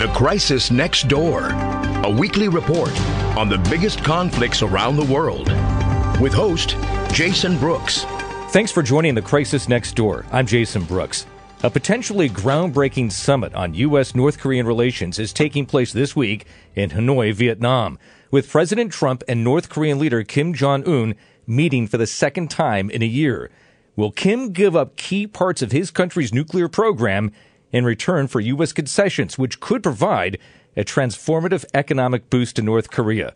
[0.00, 2.98] The Crisis Next Door, a weekly report
[3.36, 5.50] on the biggest conflicts around the world.
[6.22, 6.74] With host
[7.12, 8.06] Jason Brooks.
[8.48, 10.24] Thanks for joining The Crisis Next Door.
[10.32, 11.26] I'm Jason Brooks.
[11.64, 14.14] A potentially groundbreaking summit on U.S.
[14.14, 17.98] North Korean relations is taking place this week in Hanoi, Vietnam,
[18.30, 21.14] with President Trump and North Korean leader Kim Jong un
[21.46, 23.50] meeting for the second time in a year.
[23.96, 27.32] Will Kim give up key parts of his country's nuclear program
[27.72, 28.72] in return for U.S.
[28.72, 30.38] concessions, which could provide
[30.76, 33.34] a transformative economic boost to North Korea.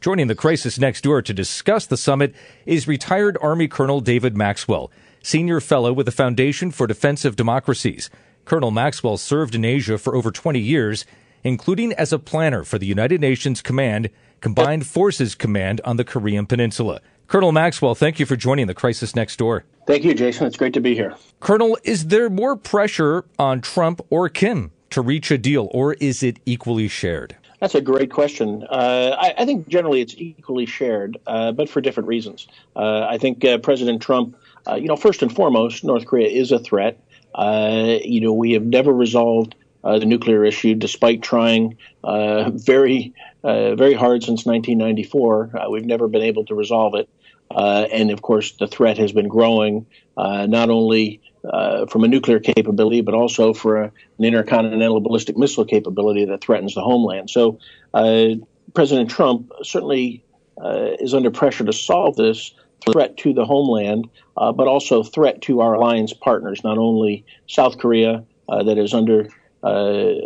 [0.00, 4.90] Joining the crisis next door to discuss the summit is retired Army Colonel David Maxwell,
[5.22, 8.08] senior fellow with the Foundation for Defense of Democracies.
[8.46, 11.04] Colonel Maxwell served in Asia for over 20 years,
[11.44, 14.08] including as a planner for the United Nations Command
[14.40, 17.02] Combined Forces Command on the Korean Peninsula.
[17.30, 19.64] Colonel Maxwell, thank you for joining the crisis next door.
[19.86, 20.48] Thank you, Jason.
[20.48, 21.14] It's great to be here.
[21.38, 26.24] Colonel, is there more pressure on Trump or Kim to reach a deal, or is
[26.24, 27.36] it equally shared?
[27.60, 28.66] That's a great question.
[28.68, 32.48] Uh, I, I, think generally it's equally shared, uh, but for different reasons.
[32.74, 36.50] Uh, I think uh, President Trump, uh, you know, first and foremost, North Korea is
[36.50, 37.00] a threat.
[37.32, 44.24] Uh, you know, we have never resolved the nuclear issue, despite trying very, very hard
[44.24, 45.52] since 1994.
[45.70, 47.08] we've never been able to resolve it.
[47.50, 52.08] Uh, and of course, the threat has been growing, uh, not only uh, from a
[52.08, 57.30] nuclear capability, but also for a, an intercontinental ballistic missile capability that threatens the homeland.
[57.30, 57.58] So,
[57.94, 58.34] uh,
[58.74, 60.22] President Trump certainly
[60.62, 62.54] uh, is under pressure to solve this
[62.92, 67.78] threat to the homeland, uh, but also threat to our alliance partners, not only South
[67.78, 69.28] Korea, that is under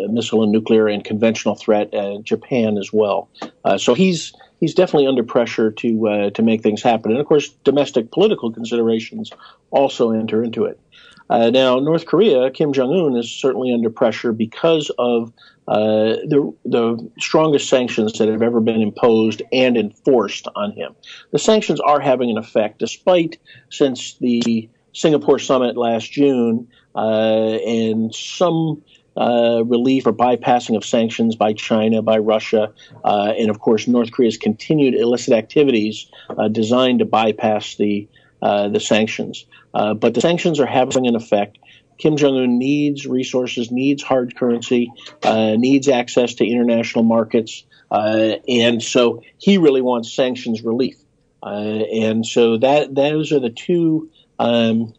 [0.09, 1.93] missile and nuclear and conventional threat,
[2.23, 3.29] Japan as well.
[3.77, 4.33] so he's
[4.65, 7.11] he's definitely under pressure to uh, to make things happen.
[7.11, 9.31] And of course, domestic political considerations
[9.71, 10.81] also enter into it.
[11.29, 15.33] Uh, now, North Korea, Kim Jong Un is certainly under pressure because of
[15.69, 20.95] uh, the the strongest sanctions that have ever been imposed and enforced on him.
[21.31, 23.39] The sanctions are having an effect, despite
[23.69, 28.83] since the Singapore summit last June uh, and some
[29.17, 32.73] uh, relief or bypassing of sanctions by China, by Russia,
[33.05, 38.09] uh, and of course North Korea's continued illicit activities uh, designed to bypass the
[38.43, 39.47] uh, the sanctions.
[39.73, 41.59] Uh, but the sanctions are having an effect.
[41.97, 44.91] Kim Jong Un needs resources, needs hard currency,
[45.25, 50.97] needs access to international markets, and so he really wants sanctions relief.
[51.43, 54.11] and so that those are the two.
[54.41, 54.93] Um,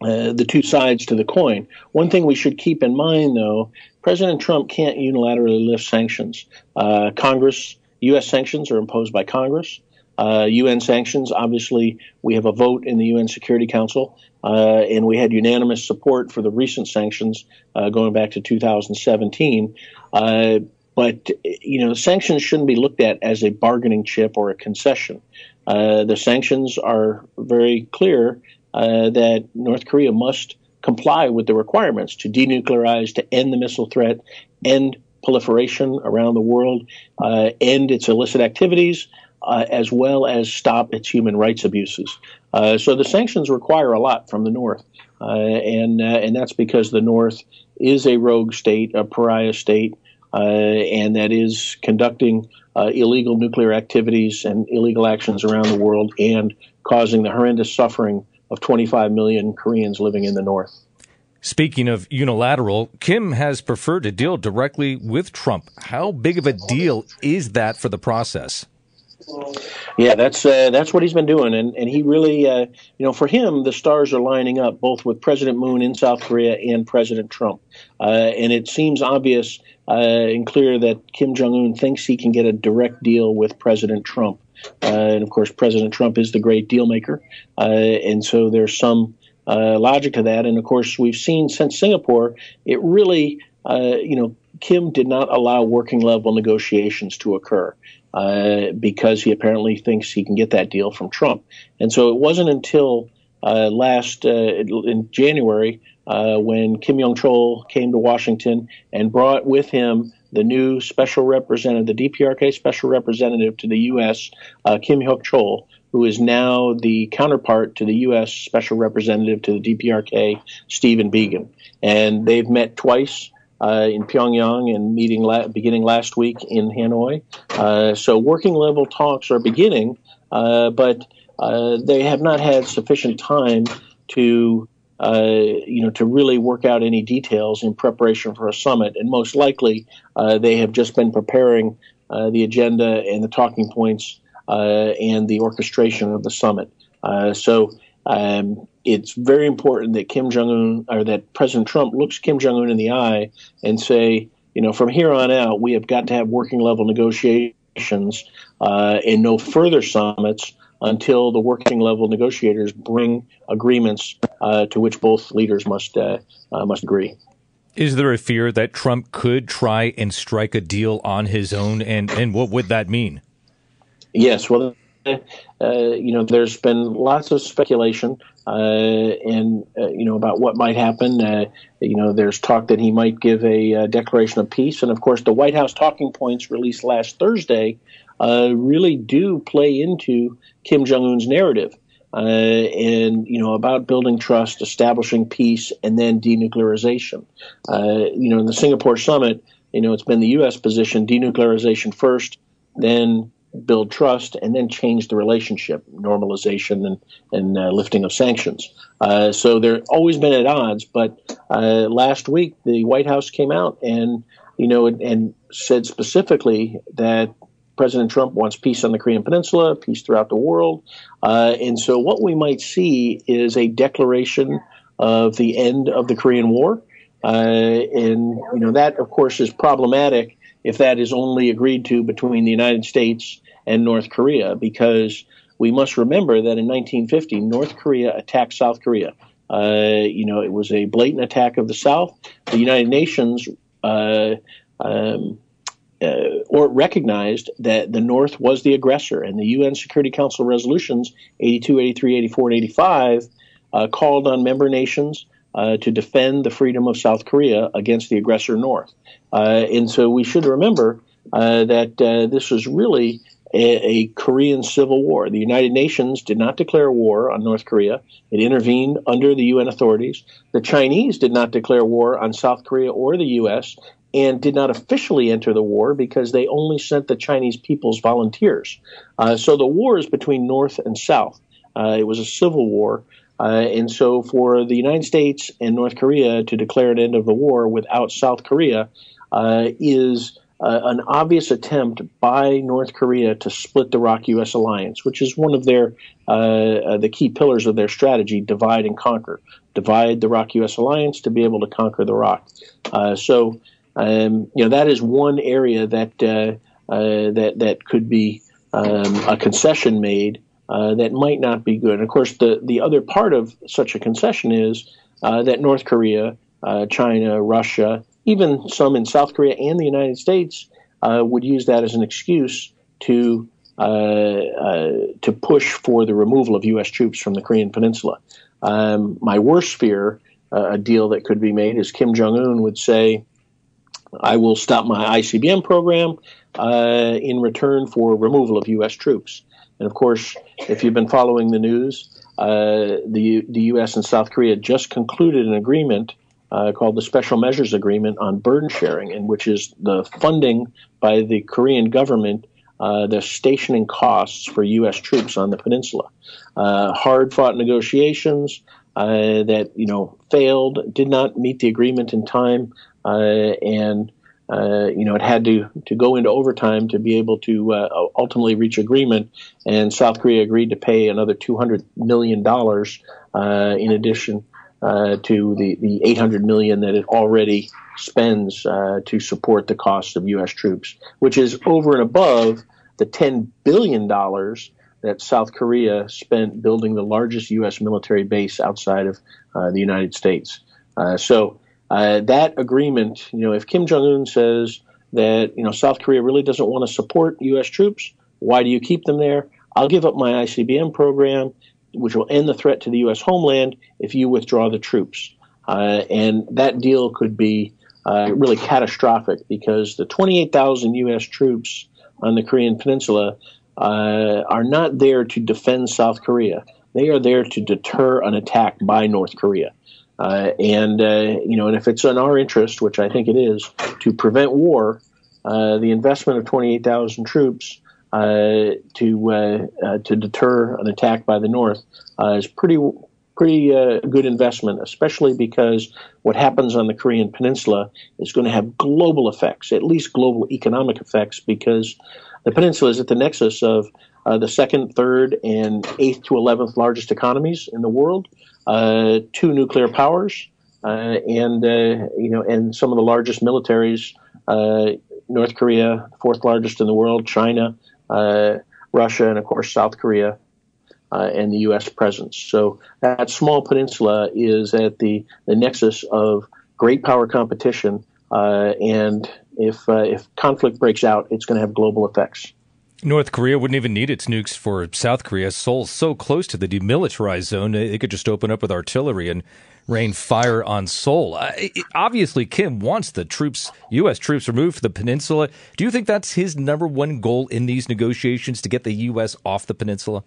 [0.00, 1.66] uh, the two sides to the coin.
[1.92, 6.46] One thing we should keep in mind, though, President Trump can't unilaterally lift sanctions.
[6.76, 8.28] Uh, Congress, U.S.
[8.28, 9.80] sanctions are imposed by Congress.
[10.16, 15.04] Uh, UN sanctions, obviously, we have a vote in the UN Security Council, uh, and
[15.04, 17.44] we had unanimous support for the recent sanctions
[17.74, 19.74] uh, going back to 2017.
[20.12, 25.22] but you know, sanctions shouldn't be looked at as a bargaining chip or a concession.
[25.66, 28.40] the sanctions are very clear
[28.74, 33.86] uh, that North Korea must comply with the requirements to denuclearize, to end the missile
[33.86, 34.20] threat,
[34.64, 36.86] end proliferation around the world,
[37.18, 39.08] uh, end its illicit activities,
[39.42, 42.18] uh, as well as stop its human rights abuses.
[42.52, 44.84] Uh, so the sanctions require a lot from the North,
[45.20, 47.42] uh, and uh, and that's because the North
[47.80, 49.94] is a rogue state, a pariah state,
[50.32, 57.22] and that is conducting illegal nuclear activities and illegal actions around the world and causing
[57.22, 60.74] the horrendous suffering of 25 million Koreans living in the north.
[61.40, 65.70] Speaking of unilateral, Kim has preferred to deal directly with Trump.
[65.78, 68.66] How big of a deal is that for the process?
[69.96, 72.66] Yeah, that's uh, that's what he's been doing, and and he really, uh,
[72.98, 76.20] you know, for him, the stars are lining up both with President Moon in South
[76.20, 77.60] Korea and President Trump,
[78.00, 79.58] uh, and it seems obvious
[79.88, 83.58] uh, and clear that Kim Jong Un thinks he can get a direct deal with
[83.58, 84.40] President Trump.
[84.82, 87.22] Uh, and of course, President Trump is the great deal maker.
[87.56, 89.14] Uh, and so there's some
[89.46, 90.46] uh, logic to that.
[90.46, 92.34] And of course, we've seen since Singapore,
[92.64, 97.74] it really, you know, Kim did not allow working level negotiations to occur.
[98.14, 101.44] Uh, because he apparently thinks he can get that deal from Trump.
[101.78, 103.10] And so it wasn't until
[103.42, 109.68] uh, last uh, in January when Kim Jong Chol came to Washington and brought with
[109.68, 114.30] him the new special representative, the DPRK special representative to the U.S.,
[114.64, 118.32] uh, Kim Hyok Chol, who is now the counterpart to the U.S.
[118.32, 121.48] special representative to the DPRK, Stephen Biegun.
[121.82, 123.30] And they've met twice.
[123.60, 127.22] Uh, in Pyongyang and meeting la- beginning last week in Hanoi.
[127.50, 129.98] Uh, so working level talks are beginning,
[130.30, 131.04] uh, but
[131.40, 133.64] uh, they have not had sufficient time
[134.08, 134.68] to
[135.00, 135.22] uh,
[135.66, 138.94] you know, to really work out any details in preparation for a summit.
[138.96, 139.86] And most likely,
[140.16, 141.76] uh, they have just been preparing
[142.10, 146.72] uh, the agenda and the talking points uh, and the orchestration of the summit.
[147.02, 147.70] Uh, so
[148.06, 152.62] um, it's very important that Kim Jong Un or that President Trump looks Kim Jong
[152.62, 153.30] Un in the eye
[153.62, 156.86] and say, you know, from here on out, we have got to have working level
[156.86, 158.24] negotiations
[158.60, 165.00] uh, and no further summits until the working level negotiators bring agreements uh, to which
[165.00, 166.18] both leaders must uh,
[166.52, 167.14] uh, must agree.
[167.76, 171.80] Is there a fear that Trump could try and strike a deal on his own,
[171.80, 173.22] and, and what would that mean?
[174.12, 174.74] Yes, well,
[175.06, 175.18] uh,
[175.60, 178.16] you know, there's been lots of speculation,
[178.48, 181.20] uh, and uh, you know about what might happen.
[181.80, 185.22] you know, there's talk that he might give a declaration of peace, and of course,
[185.22, 187.78] the White House talking points released last Thursday
[188.20, 191.74] uh, really do play into Kim Jong Un's narrative.
[192.14, 197.26] Uh, and you know about building trust, establishing peace, and then denuclearization.
[197.68, 200.56] Uh, you know, in the Singapore summit, you know it's been the U.S.
[200.56, 202.38] position: denuclearization first,
[202.76, 203.30] then
[203.66, 206.98] build trust, and then change the relationship, normalization, and
[207.32, 208.72] and uh, lifting of sanctions.
[209.02, 210.86] Uh, so they're always been at odds.
[210.86, 214.24] But uh, last week, the White House came out and
[214.56, 217.34] you know and, and said specifically that
[217.78, 220.82] President Trump wants peace on the Korean Peninsula, peace throughout the world.
[221.22, 224.60] Uh, and so, what we might see is a declaration
[224.98, 226.82] of the end of the Korean War.
[227.24, 232.02] Uh, and, you know, that, of course, is problematic if that is only agreed to
[232.02, 235.24] between the United States and North Korea, because
[235.58, 239.14] we must remember that in 1950, North Korea attacked South Korea.
[239.50, 242.18] Uh, you know, it was a blatant attack of the South.
[242.46, 243.48] The United Nations
[243.82, 244.34] uh,
[244.80, 245.38] um,
[246.00, 251.12] uh, or recognized that the North was the aggressor, and the UN Security Council resolutions
[251.40, 253.28] 82, 83, 84, and 85
[253.72, 258.18] uh, called on member nations uh, to defend the freedom of South Korea against the
[258.18, 258.92] aggressor North.
[259.32, 261.00] Uh, and so we should remember
[261.32, 263.20] uh, that uh, this was really
[263.52, 265.28] a, a, Korean civil war.
[265.30, 268.02] The United Nations did not declare war on North Korea.
[268.30, 270.22] It intervened under the UN authorities.
[270.52, 273.76] The Chinese did not declare war on South Korea or the U.S
[274.14, 278.80] and did not officially enter the war because they only sent the Chinese people's volunteers.
[279.18, 281.40] Uh, so the war is between North and South.
[281.76, 283.04] Uh, it was a civil war.
[283.40, 287.24] Uh, and so for the United States and North Korea to declare an end of
[287.24, 288.88] the war without South Korea
[289.30, 294.54] uh, is uh, an obvious attempt by North Korea to split the ROK-U.S.
[294.54, 295.94] alliance, which is one of their
[296.26, 299.40] uh, the key pillars of their strategy: divide and conquer.
[299.74, 300.76] Divide the ROK-U.S.
[300.76, 302.44] alliance to be able to conquer the ROK.
[303.14, 303.60] so
[303.98, 306.54] um, you know that is one area that uh,
[306.92, 308.42] uh, that that could be
[308.72, 311.94] um, a concession made uh, that might not be good.
[311.94, 314.88] And of course, the the other part of such a concession is
[315.22, 320.16] uh, that North Korea, uh, China, Russia, even some in South Korea and the United
[320.16, 320.68] States
[321.02, 326.88] uh, would use that as an excuse to to push for the removal of U.S.
[326.88, 328.18] troops from the Korean Peninsula.
[328.62, 332.76] Um, my worst fear, a deal that could be made, is Kim Jong Un would
[332.78, 333.24] say
[334.20, 336.16] I will stop my ICBM program
[336.58, 338.92] uh, in return for removal of U.S.
[338.94, 339.42] troops.
[339.78, 340.36] And of course,
[340.68, 343.96] if you've been following the news, uh, the the U.S.
[343.96, 346.14] and South Korea just concluded an agreement
[346.50, 351.22] uh, called the Special Measures Agreement on burden sharing, in which is the funding by
[351.22, 352.46] the Korean government.
[352.80, 354.96] Uh, the stationing costs for U.S.
[354.96, 356.10] troops on the peninsula.
[356.56, 358.62] Uh, hard-fought negotiations
[358.94, 362.72] uh, that you know failed, did not meet the agreement in time.
[363.08, 364.12] Uh, and
[364.50, 368.08] uh, you know, it had to, to go into overtime to be able to uh,
[368.16, 369.30] ultimately reach agreement.
[369.66, 374.44] And South Korea agreed to pay another $200 million uh, in addition
[374.80, 380.16] uh, to the, the 800 million that it already spends uh, to support the cost
[380.16, 380.50] of U.S.
[380.50, 382.62] troops, which is over and above
[382.96, 387.82] the $10 billion that South Korea spent building the largest U.S.
[387.82, 389.18] military base outside of
[389.54, 390.60] the United States.
[391.16, 394.80] so uh, that agreement, you know, if Kim Jong Un says
[395.12, 397.66] that you know South Korea really doesn't want to support U.S.
[397.66, 399.48] troops, why do you keep them there?
[399.74, 401.52] I'll give up my ICBM program,
[401.94, 403.20] which will end the threat to the U.S.
[403.20, 405.34] homeland if you withdraw the troops.
[405.68, 407.74] uh, and that deal could be
[408.06, 411.24] uh, really catastrophic because the 28,000 U.S.
[411.24, 411.86] troops
[412.22, 413.36] on the Korean Peninsula
[413.76, 416.64] uh, are not there to defend South Korea.
[416.94, 419.72] They are there to deter an attack by North Korea.
[420.18, 423.36] Uh, and uh, you know, and if it's in our interest, which I think it
[423.36, 423.70] is,
[424.00, 425.00] to prevent war,
[425.44, 427.80] uh, the investment of 28,000 troops
[428.12, 431.82] uh, to uh, to deter an attack by the North
[432.20, 432.78] is pretty
[433.36, 433.68] pretty
[434.10, 439.28] good investment, especially because what happens on the Korean Peninsula is going to have global
[439.28, 441.94] effects, at least global economic effects, because
[442.44, 443.88] the peninsula is at the nexus of
[444.26, 448.26] uh, the second, third, and eighth to eleventh largest economies in the world,
[448.68, 450.46] uh, two nuclear powers,
[450.84, 454.14] uh, and uh, you know, and some of the largest militaries.
[454.46, 454.92] Uh,
[455.30, 457.74] North Korea, fourth largest in the world, China,
[458.92, 460.38] Russia, and of course South Korea,
[461.12, 461.88] and the U.S.
[461.90, 462.36] presence.
[462.36, 466.46] So that small peninsula is at the, the nexus of
[466.78, 472.54] great power competition, and if if conflict breaks out, it's going to have global effects.
[473.04, 475.52] North Korea wouldn't even need its nukes for South Korea.
[475.52, 479.44] Seoul's so close to the demilitarized zone, it could just open up with artillery and
[479.86, 481.34] rain fire on Seoul.
[481.34, 481.52] Uh,
[481.94, 484.18] obviously, Kim wants the troops, U.S.
[484.18, 485.48] troops, removed from the peninsula.
[485.76, 489.36] Do you think that's his number one goal in these negotiations to get the U.S.
[489.44, 490.24] off the peninsula?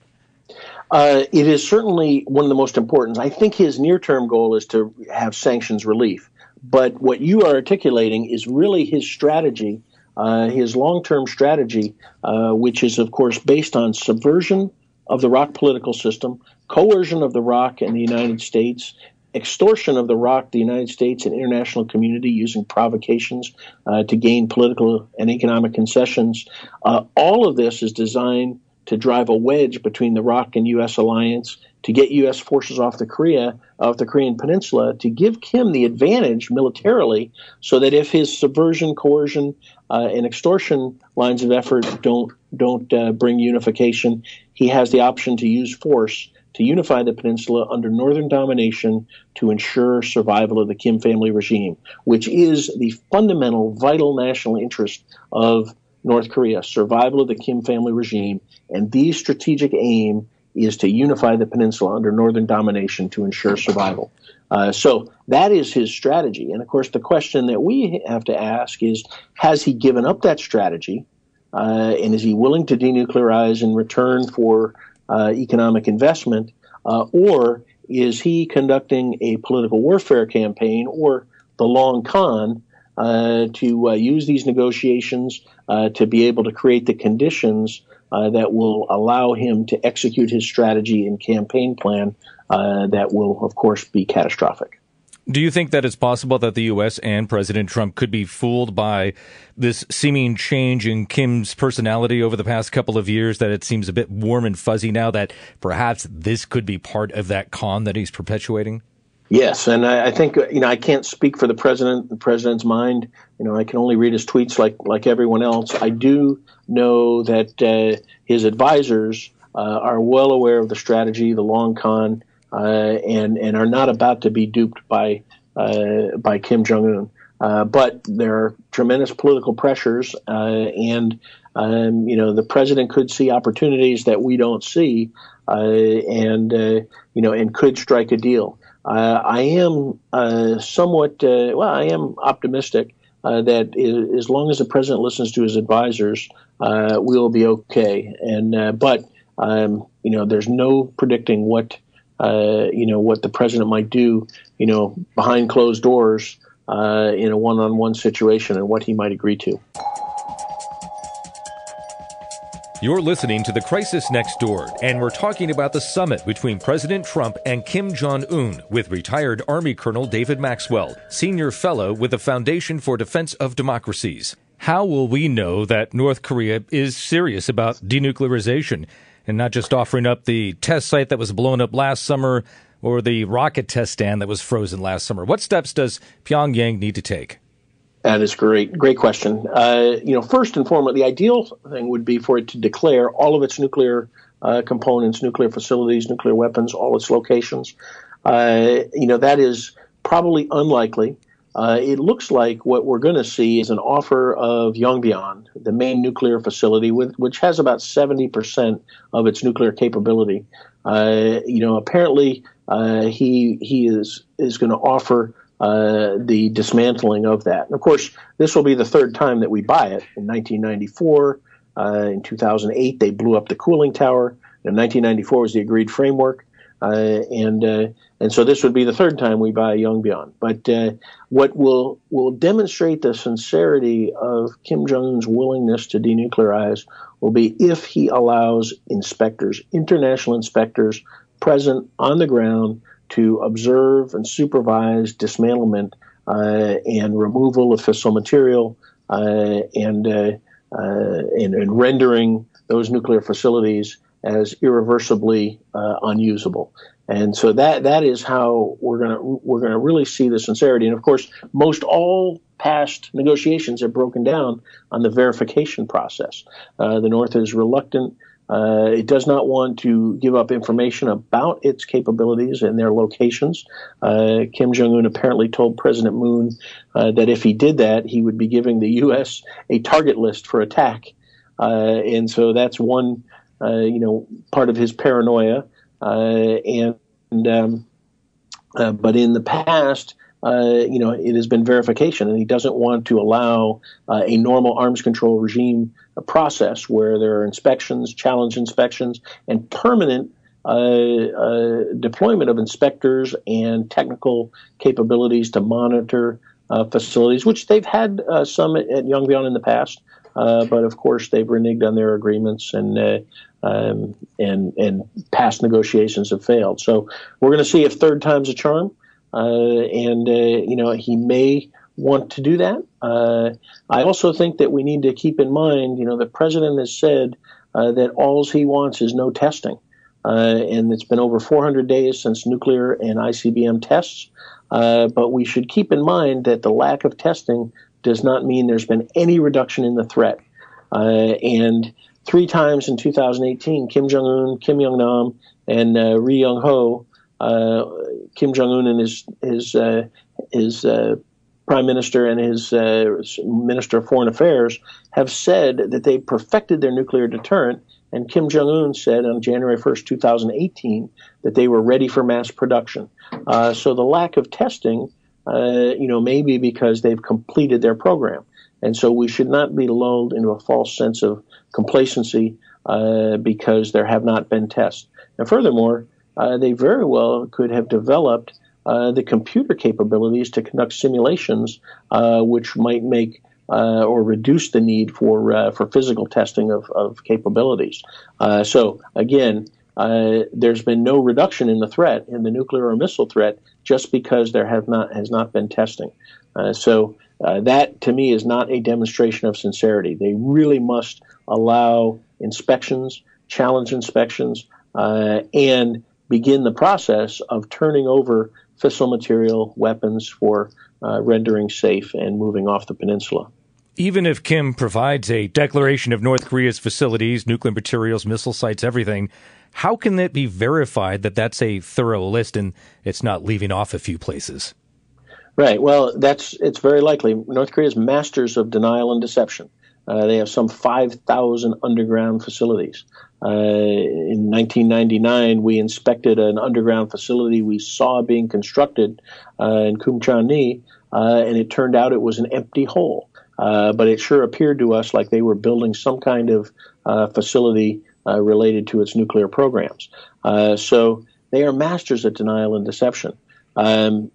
[0.89, 3.19] Uh, it is certainly one of the most important.
[3.19, 6.29] I think his near term goal is to have sanctions relief.
[6.63, 9.81] But what you are articulating is really his strategy,
[10.17, 14.71] uh, his long term strategy, uh, which is, of course, based on subversion
[15.07, 18.93] of the ROK political system, coercion of the ROK and the United States,
[19.33, 23.53] extortion of the ROK, the United States, and international community using provocations
[23.85, 26.45] uh, to gain political and economic concessions.
[26.83, 30.97] Uh, all of this is designed to drive a wedge between the ROK and U.S.
[30.97, 32.39] alliance to get U.S.
[32.39, 37.79] forces off the Korea, off the Korean Peninsula, to give Kim the advantage militarily, so
[37.79, 39.55] that if his subversion, coercion,
[39.89, 44.23] uh, and extortion lines of effort don't don't uh, bring unification,
[44.53, 49.51] he has the option to use force to unify the peninsula under northern domination to
[49.51, 55.73] ensure survival of the Kim family regime, which is the fundamental, vital national interest of
[56.03, 61.35] North Korea, survival of the Kim family regime, and the strategic aim is to unify
[61.35, 64.11] the peninsula under northern domination to ensure survival.
[64.51, 66.51] Uh, so that is his strategy.
[66.51, 69.03] And of course, the question that we have to ask is
[69.33, 71.05] has he given up that strategy?
[71.53, 74.73] Uh, and is he willing to denuclearize in return for
[75.09, 76.51] uh, economic investment?
[76.85, 81.25] Uh, or is he conducting a political warfare campaign or
[81.57, 82.61] the long con
[82.97, 85.41] uh, to uh, use these negotiations
[85.93, 90.45] to be able to create the conditions uh, that will allow him to execute his
[90.45, 92.15] strategy and campaign plan
[92.49, 94.81] uh, that will, of course, be catastrophic.
[95.29, 96.97] Do you think that it's possible that the U.S.
[96.99, 99.13] and President Trump could be fooled by
[99.55, 103.87] this seeming change in Kim's personality over the past couple of years, that it seems
[103.87, 107.83] a bit warm and fuzzy now, that perhaps this could be part of that con
[107.83, 108.81] that he's perpetuating?
[109.29, 112.65] Yes, and I, I, think you know I can't speak for the president, the president's
[112.65, 113.07] mind.
[113.39, 115.73] You know, I can only read his tweets like like everyone else.
[115.81, 116.41] I do
[116.71, 122.23] know that uh, his advisors uh, are well aware of the strategy, the long con,
[122.51, 125.23] uh, and and are not about to be duped by
[125.55, 127.09] uh, by Kim Jong
[127.39, 127.69] Un.
[127.69, 131.19] But there are tremendous political pressures, and
[131.55, 135.11] um, you know the president could see opportunities that we don't see,
[135.47, 138.57] and you know and could strike a deal.
[138.85, 139.99] I am
[140.59, 143.77] somewhat, well, I am optimistic uh, that
[144.17, 148.13] as long as the president listens to his advisors, uh, we'll be okay.
[148.19, 149.03] And uh, but
[149.37, 151.77] um, you know, there's no predicting what
[152.19, 156.37] you know what the president might do, you know, behind closed doors
[156.67, 159.59] in a one-on-one situation and what he might agree to.
[162.83, 167.05] You're listening to The Crisis Next Door, and we're talking about the summit between President
[167.05, 172.17] Trump and Kim Jong un with retired Army Colonel David Maxwell, Senior Fellow with the
[172.17, 174.35] Foundation for Defense of Democracies.
[174.57, 178.87] How will we know that North Korea is serious about denuclearization
[179.27, 182.43] and not just offering up the test site that was blown up last summer
[182.81, 185.23] or the rocket test stand that was frozen last summer?
[185.23, 187.40] What steps does Pyongyang need to take?
[188.03, 188.77] That is great.
[188.77, 189.47] Great question.
[189.53, 193.11] Uh, you know, first and foremost, the ideal thing would be for it to declare
[193.11, 194.09] all of its nuclear
[194.41, 197.75] uh, components, nuclear facilities, nuclear weapons, all its locations.
[198.25, 201.15] Uh, you know, that is probably unlikely.
[201.55, 205.71] uh, it looks like what we're going to see is an offer of Yongbyon, the
[205.71, 208.79] main nuclear facility, with, which has about 70%
[209.13, 210.45] of its nuclear capability.
[210.85, 217.27] Uh, you know, apparently uh, he he is is going to offer uh, the dismantling
[217.27, 217.67] of that.
[217.67, 220.03] And of course, this will be the third time that we buy it.
[220.17, 221.39] In 1994,
[221.77, 224.29] uh, in 2008, they blew up the cooling tower.
[224.63, 226.47] In 1994 was the agreed framework.
[226.81, 227.87] Uh, and uh,
[228.19, 230.31] and so this would be the third time we buy Yongbyon.
[230.39, 230.93] But uh,
[231.29, 236.87] what will will demonstrate the sincerity of Kim Jong Un's willingness to denuclearize
[237.19, 241.03] will be if he allows inspectors, international inspectors,
[241.39, 245.93] present on the ground to observe and supervise dismantlement
[246.27, 248.77] uh, and removal of fissile material
[249.09, 250.31] uh, and, uh,
[250.71, 256.73] and, and rendering those nuclear facilities as irreversibly unusable.
[257.07, 260.85] And so that that is how we're gonna we're gonna really see the sincerity.
[260.85, 266.45] And of course, most all past negotiations have broken down on the verification process.
[266.79, 268.15] Uh, the North is reluctant.
[268.51, 273.63] Uh, it does not want to give up information about its capabilities and their locations.
[274.01, 276.51] Uh, Kim Jong Un apparently told President Moon
[276.93, 279.41] uh, that if he did that, he would be giving the U.S.
[279.69, 281.05] a target list for attack.
[281.57, 283.23] Uh, and so that's one
[283.61, 285.63] uh, you know, part of his paranoia.
[286.01, 286.95] Uh, and
[287.47, 287.85] um,
[288.73, 293.05] but in the past, uh, you know, it has been verification, and he doesn't want
[293.07, 295.93] to allow uh, a normal arms control regime
[296.27, 300.31] process where there are inspections, challenge inspections, and permanent
[300.65, 306.39] uh, deployment of inspectors and technical capabilities to monitor
[306.89, 310.01] facilities, which they've had some at, at Yongbyon in the past.
[310.35, 313.19] Uh, but of course, they've reneged on their agreements, and uh,
[313.63, 316.79] um, and and past negotiations have failed.
[316.79, 318.91] So we're going to see if third time's a charm, uh,
[319.39, 322.83] and uh, you know he may want to do that.
[323.01, 323.51] Uh,
[323.89, 326.97] I also think that we need to keep in mind, you know, the president has
[326.97, 327.35] said
[327.73, 329.77] that all he wants is no testing.
[330.23, 334.29] and it's been over 400 days since nuclear and ICBM tests.
[334.69, 337.71] but we should keep in mind that the lack of testing
[338.03, 340.39] does not mean there's been any reduction in the threat.
[340.91, 341.93] Uh, and
[342.25, 347.05] three times in 2018, Kim Jong Un, Kim Yong Nam, and uh, Ri Yong Ho,
[347.41, 347.85] uh,
[348.35, 350.07] Kim Jong Un and his his uh,
[350.51, 351.15] his uh,
[351.67, 353.05] prime minister and his uh,
[353.43, 354.79] minister of foreign affairs
[355.11, 357.83] have said that they perfected their nuclear deterrent.
[358.13, 361.09] And Kim Jong Un said on January 1st, 2018,
[361.43, 363.09] that they were ready for mass production.
[363.73, 365.09] so the lack of testing
[365.47, 368.43] uh, you know, maybe because they've completed their program.
[368.81, 373.91] And so we should not be lulled into a false sense of complacency uh, because
[373.91, 375.07] there have not been tests.
[375.37, 376.05] And furthermore,
[376.37, 378.53] uh, they very well could have developed
[378.85, 384.81] uh, the computer capabilities to conduct simulations, uh, which might make uh, or reduce the
[384.81, 388.01] need for for physical testing of, of capabilities.
[388.63, 389.67] so again,
[389.97, 394.11] uh, there's been no reduction in the threat, in the nuclear or missile threat, just
[394.11, 396.11] because there have not has not been testing.
[396.55, 400.15] Uh, so uh, that, to me, is not a demonstration of sincerity.
[400.15, 404.65] They really must allow inspections, challenge inspections,
[404.95, 410.71] uh, and begin the process of turning over fissile material weapons for
[411.03, 413.51] uh, rendering safe and moving off the peninsula
[413.97, 419.29] even if Kim provides a declaration of North Korea's facilities, nuclear materials, missile sites, everything,
[419.73, 423.93] how can it be verified that that's a thorough list and it's not leaving off
[423.93, 424.73] a few places?
[425.55, 425.81] Right.
[425.81, 427.33] Well, that's it's very likely.
[427.35, 429.69] North Korea is masters of denial and deception.
[430.07, 433.05] Uh, they have some 5,000 underground facilities.
[433.43, 439.21] Uh, in 1999, we inspected an underground facility we saw being constructed
[439.59, 440.81] uh, in Kumchang-ri,
[441.13, 443.29] uh, and it turned out it was an empty hole.
[443.57, 446.71] Uh, but it sure appeared to us like they were building some kind of
[447.05, 450.09] uh, facility related to its nuclear programs.
[450.79, 453.33] So they are masters at denial and deception.
[453.75, 454.31] Um,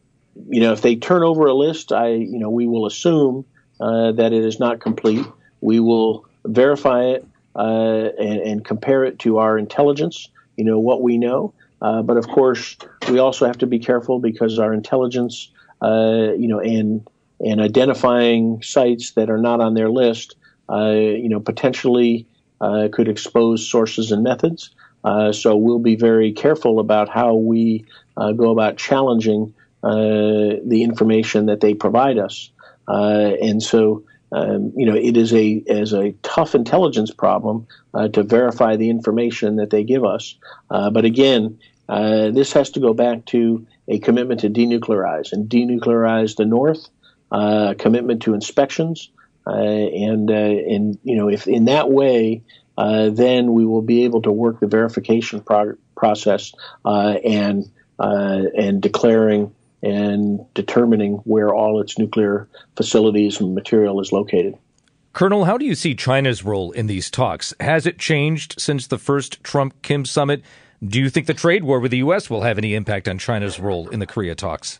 [0.48, 3.44] you know, if they turn over a list, I, you know, we will assume
[3.80, 5.24] uh, that it is not complete.
[5.60, 10.28] We will verify it uh, and, and, compare it to our intelligence.
[10.56, 12.76] You know what we know, uh, but of course,
[13.10, 15.50] we also have to be careful because our intelligence,
[15.82, 17.06] uh, you know, and
[17.40, 20.36] and identifying sites that are not on their list,
[20.70, 22.26] you know, potentially
[22.60, 24.70] uh, could expose sources and methods.
[25.04, 27.84] Uh, so we'll be very careful about how we
[28.16, 32.50] uh, go about challenging uh, the information that they provide us.
[32.88, 38.08] Uh, and so, um, you know, it is a as a tough intelligence problem uh,
[38.08, 40.36] to verify the information that they give us.
[40.68, 41.58] but again,
[41.88, 46.88] this has to go back to a commitment to denuclearize and denuclearize the North
[47.32, 49.10] uh, commitment to inspections,
[49.46, 52.42] uh, and uh, and you know if in that way,
[52.78, 55.42] uh, then we will be able to work the verification
[55.96, 56.52] process
[56.84, 64.54] and and declaring and determining where all its nuclear facilities and material is located.
[65.12, 67.54] Colonel, how do you see China's role in these talks?
[67.60, 70.42] Has it changed since the first Trump Kim summit?
[70.84, 72.28] Do you think the trade war with the U.S.
[72.28, 74.78] will have any impact on China's role in the Korea talks?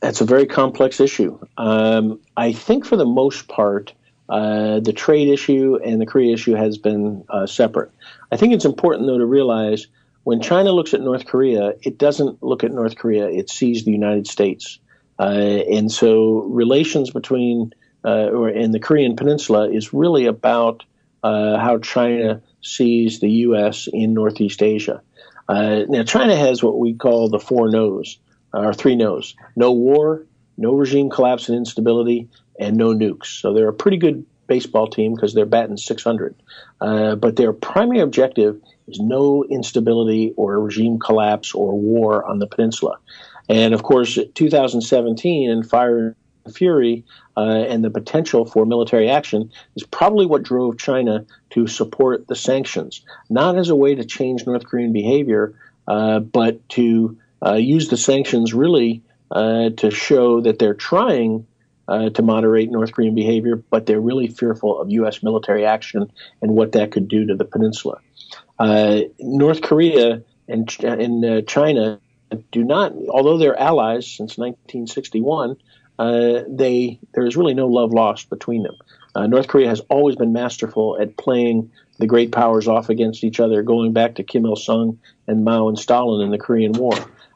[0.00, 1.38] That's a very complex issue.
[1.58, 3.92] Um, I think for the most part,
[4.28, 7.90] uh, the trade issue and the Korea issue has been uh, separate.
[8.32, 9.86] I think it's important, though, to realize
[10.26, 13.92] when China looks at North Korea, it doesn't look at North Korea, it sees the
[13.92, 14.80] United States.
[15.20, 17.72] Uh, and so relations between
[18.04, 20.82] uh, or in the Korean Peninsula is really about
[21.22, 23.88] uh, how China sees the U.S.
[23.92, 25.00] in Northeast Asia.
[25.48, 28.18] Uh, now, China has what we call the four no's,
[28.52, 33.26] or three no's: no war, no regime collapse and instability, and no nukes.
[33.26, 36.34] So they're a pretty good baseball team because they're batting 600.
[36.80, 42.46] Uh, but their primary objective is no instability or regime collapse or war on the
[42.46, 42.98] peninsula.
[43.48, 47.04] And of course, 2017 and Fire and Fury
[47.36, 52.36] uh, and the potential for military action is probably what drove China to support the
[52.36, 55.54] sanctions, not as a way to change North Korean behavior,
[55.86, 61.46] uh, but to uh, use the sanctions really uh, to show that they're trying
[61.88, 65.22] uh, to moderate North Korean behavior, but they're really fearful of U.S.
[65.22, 66.10] military action
[66.42, 68.00] and what that could do to the peninsula.
[68.58, 72.00] Uh, North Korea and, and uh, China
[72.50, 75.56] do not, although they're allies since 1961,
[75.98, 78.76] uh, they there is really no love lost between them.
[79.14, 83.40] Uh, North Korea has always been masterful at playing the great powers off against each
[83.40, 86.94] other, going back to Kim Il Sung and Mao and Stalin in the Korean War.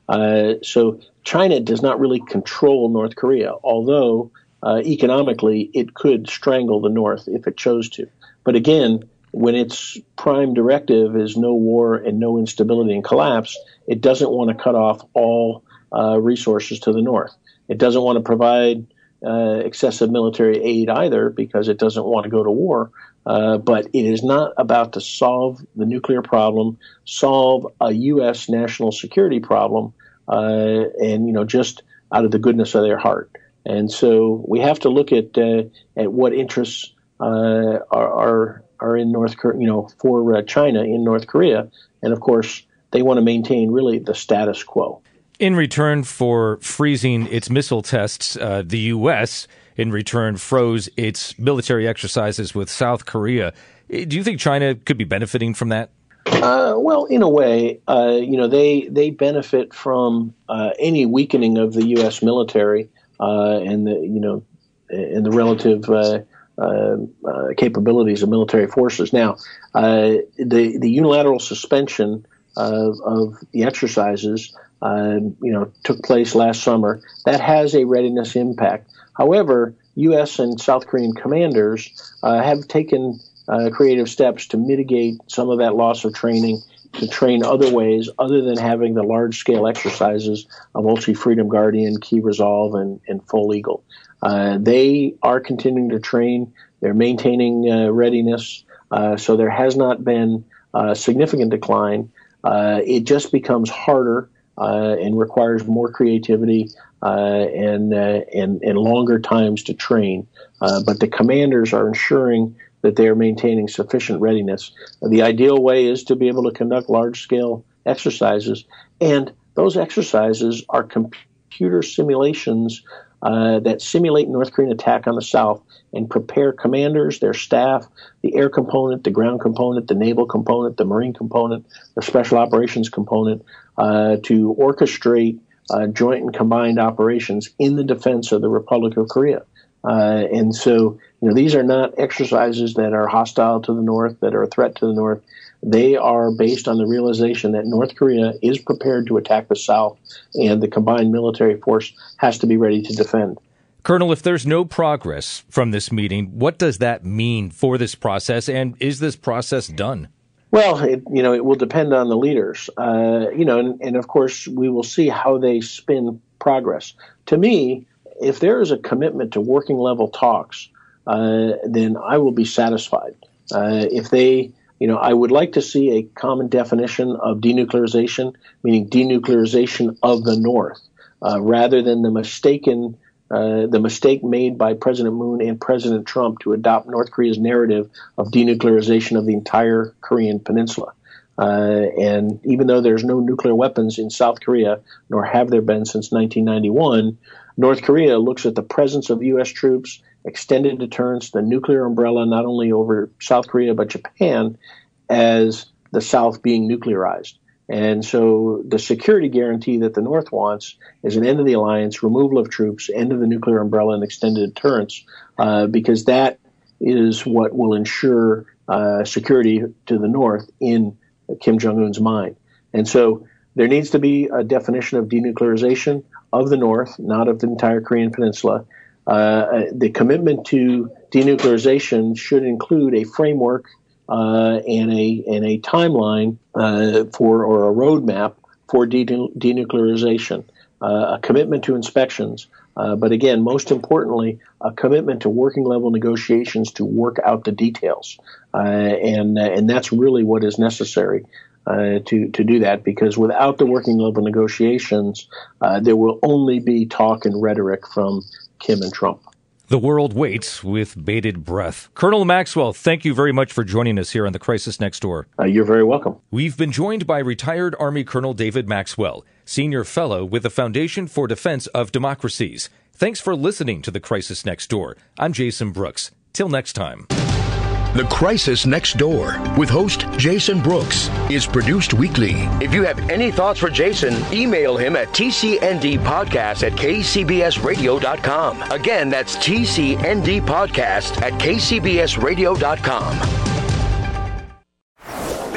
[0.08, 4.30] Uh, so China does not really control North Korea, although
[4.62, 8.06] uh, economically it could strangle the North if it chose to.
[8.44, 14.00] But again, when its prime directive is no war and no instability and collapse, it
[14.00, 17.34] doesn't want to cut off all uh, resources to the North.
[17.68, 18.86] It doesn't want to provide
[19.24, 22.90] uh, excessive military aid either because it doesn't want to go to war.
[23.26, 28.48] Uh, but it is not about to solve the nuclear problem, solve a U.S.
[28.48, 29.92] national security problem,
[30.26, 33.30] uh, and you know just out of the goodness of their heart.
[33.66, 35.64] And so we have to look at uh,
[35.96, 40.82] at what interests uh, are, are are in North Korea, you know, for uh, China
[40.82, 41.68] in North Korea,
[42.02, 45.02] and of course they want to maintain really the status quo.
[45.38, 49.48] In return for freezing its missile tests, uh, the U.S.
[49.76, 53.54] in return froze its military exercises with South Korea.
[53.88, 55.90] Do you think China could be benefiting from that?
[56.26, 61.58] Uh, well, in a way, uh, you know, they they benefit from uh, any weakening
[61.58, 62.22] of the U.S.
[62.22, 62.88] military
[63.18, 64.44] uh, and the you know
[64.90, 66.22] and the relative uh, uh,
[66.60, 69.14] Um, uh, capabilities of military forces.
[69.14, 69.36] Now,
[69.74, 76.62] uh, the the unilateral suspension of, of the exercises, um, you know, took place last
[76.62, 77.00] summer.
[77.24, 78.90] That has a readiness impact.
[79.16, 80.38] However, U.S.
[80.38, 81.90] and South Korean commanders
[82.22, 83.18] uh, have taken
[83.48, 88.08] uh, creative steps to mitigate some of that loss of training to train other ways
[88.18, 93.26] other than having the large scale exercises of Ulchi Freedom Guardian, Key Resolve, and, and
[93.28, 93.84] Foal Eagle.
[94.22, 96.52] Uh, they are continuing to train.
[96.80, 98.64] They're maintaining uh, readiness.
[98.90, 102.10] Uh, so there has not been a significant decline.
[102.42, 106.68] Uh, it just becomes harder uh, and requires more creativity
[107.02, 110.26] uh, and, and, and longer times to train.
[110.60, 114.72] but the commanders are ensuring that they are maintaining sufficient readiness.
[115.02, 118.64] The ideal way is to be able to conduct large scale exercises,
[119.00, 122.82] and those exercises are computer simulations
[123.22, 127.86] uh, that simulate North Korean attack on the South and prepare commanders, their staff,
[128.22, 132.88] the air component, the ground component, the naval component, the marine component, the special operations
[132.88, 133.44] component
[133.76, 135.38] uh, to orchestrate
[135.70, 139.42] uh, joint and combined operations in the defense of the Republic of Korea.
[139.84, 144.18] Uh, and so, you know, these are not exercises that are hostile to the North,
[144.20, 145.22] that are a threat to the North.
[145.62, 149.98] They are based on the realization that North Korea is prepared to attack the South,
[150.34, 153.38] and the combined military force has to be ready to defend.
[153.82, 158.48] Colonel, if there's no progress from this meeting, what does that mean for this process,
[158.48, 160.08] and is this process done?
[160.50, 162.68] Well, it, you know, it will depend on the leaders.
[162.76, 166.94] Uh, you know, and, and of course, we will see how they spin progress.
[167.26, 167.86] To me,
[168.20, 170.68] if there is a commitment to working level talks,
[171.06, 173.14] uh, then I will be satisfied.
[173.52, 178.34] Uh, if they, you know, I would like to see a common definition of denuclearization,
[178.64, 180.80] meaning denuclearization of the North,
[181.22, 182.96] uh, rather than the mistaken
[183.30, 187.88] uh, the mistake made by President Moon and President Trump to adopt North Korea's narrative
[188.18, 190.94] of denuclearization of the entire Korean peninsula.
[191.38, 195.84] Uh, and even though there's no nuclear weapons in South Korea, nor have there been
[195.84, 197.16] since 1991,
[197.56, 199.48] North Korea looks at the presence of U.S.
[199.48, 204.58] troops, extended deterrence, the nuclear umbrella not only over South Korea but Japan,
[205.08, 207.34] as the South being nuclearized.
[207.68, 212.02] And so the security guarantee that the North wants is an end of the alliance,
[212.02, 215.04] removal of troops, end of the nuclear umbrella, and extended deterrence,
[215.38, 216.40] uh, because that
[216.80, 220.98] is what will ensure uh, security to the North in
[221.40, 222.36] Kim Jong un's mind.
[222.72, 227.38] And so there needs to be a definition of denuclearization of the North, not of
[227.38, 228.64] the entire Korean Peninsula.
[229.06, 233.66] Uh, the commitment to denuclearization should include a framework
[234.08, 238.34] uh, and a and a timeline uh, for or a roadmap
[238.68, 240.44] for de- denuclearization,
[240.80, 245.90] uh, a commitment to inspections, uh, but again, most importantly, a commitment to working level
[245.90, 248.18] negotiations to work out the details,
[248.54, 251.24] uh, and and that's really what is necessary.
[251.66, 255.28] Uh, to to do that because without the working level negotiations,
[255.60, 258.22] uh, there will only be talk and rhetoric from
[258.60, 259.22] Kim and Trump.
[259.68, 261.88] The world waits with bated breath.
[261.94, 265.28] Colonel Maxwell, thank you very much for joining us here on the Crisis Next Door.
[265.38, 266.16] Uh, you're very welcome.
[266.32, 271.28] We've been joined by retired Army Colonel David Maxwell, Senior Fellow with the Foundation for
[271.28, 272.68] Defense of Democracies.
[272.92, 274.96] Thanks for listening to the Crisis Next Door.
[275.16, 276.10] I'm Jason Brooks.
[276.32, 277.06] Till next time.
[277.92, 282.34] The Crisis Next Door with host Jason Brooks is produced weekly.
[282.60, 288.62] If you have any thoughts for Jason, email him at tcndpodcast at kcbsradio.com.
[288.70, 293.49] Again, that's tcndpodcast at kcbsradio.com.